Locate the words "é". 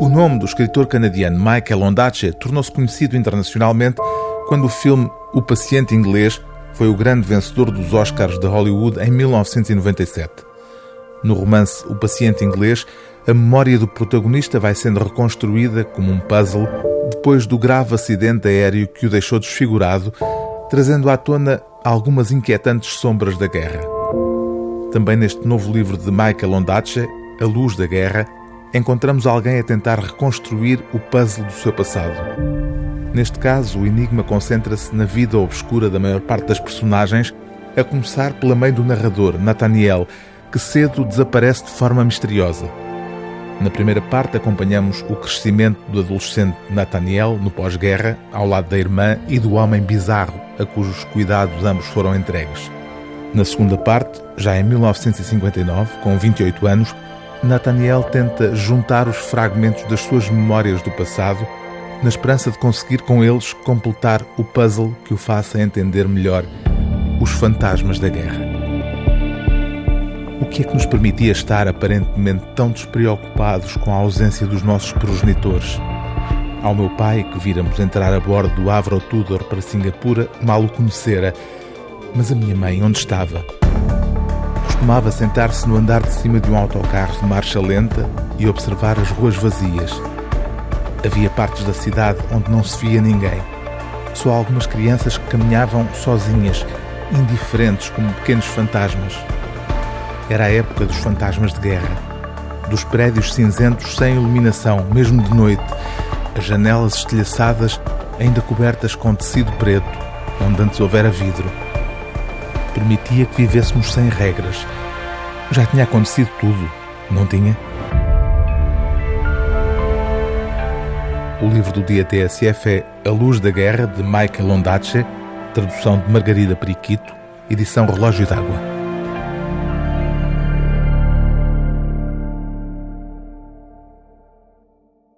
70.62-70.64, 122.68-122.84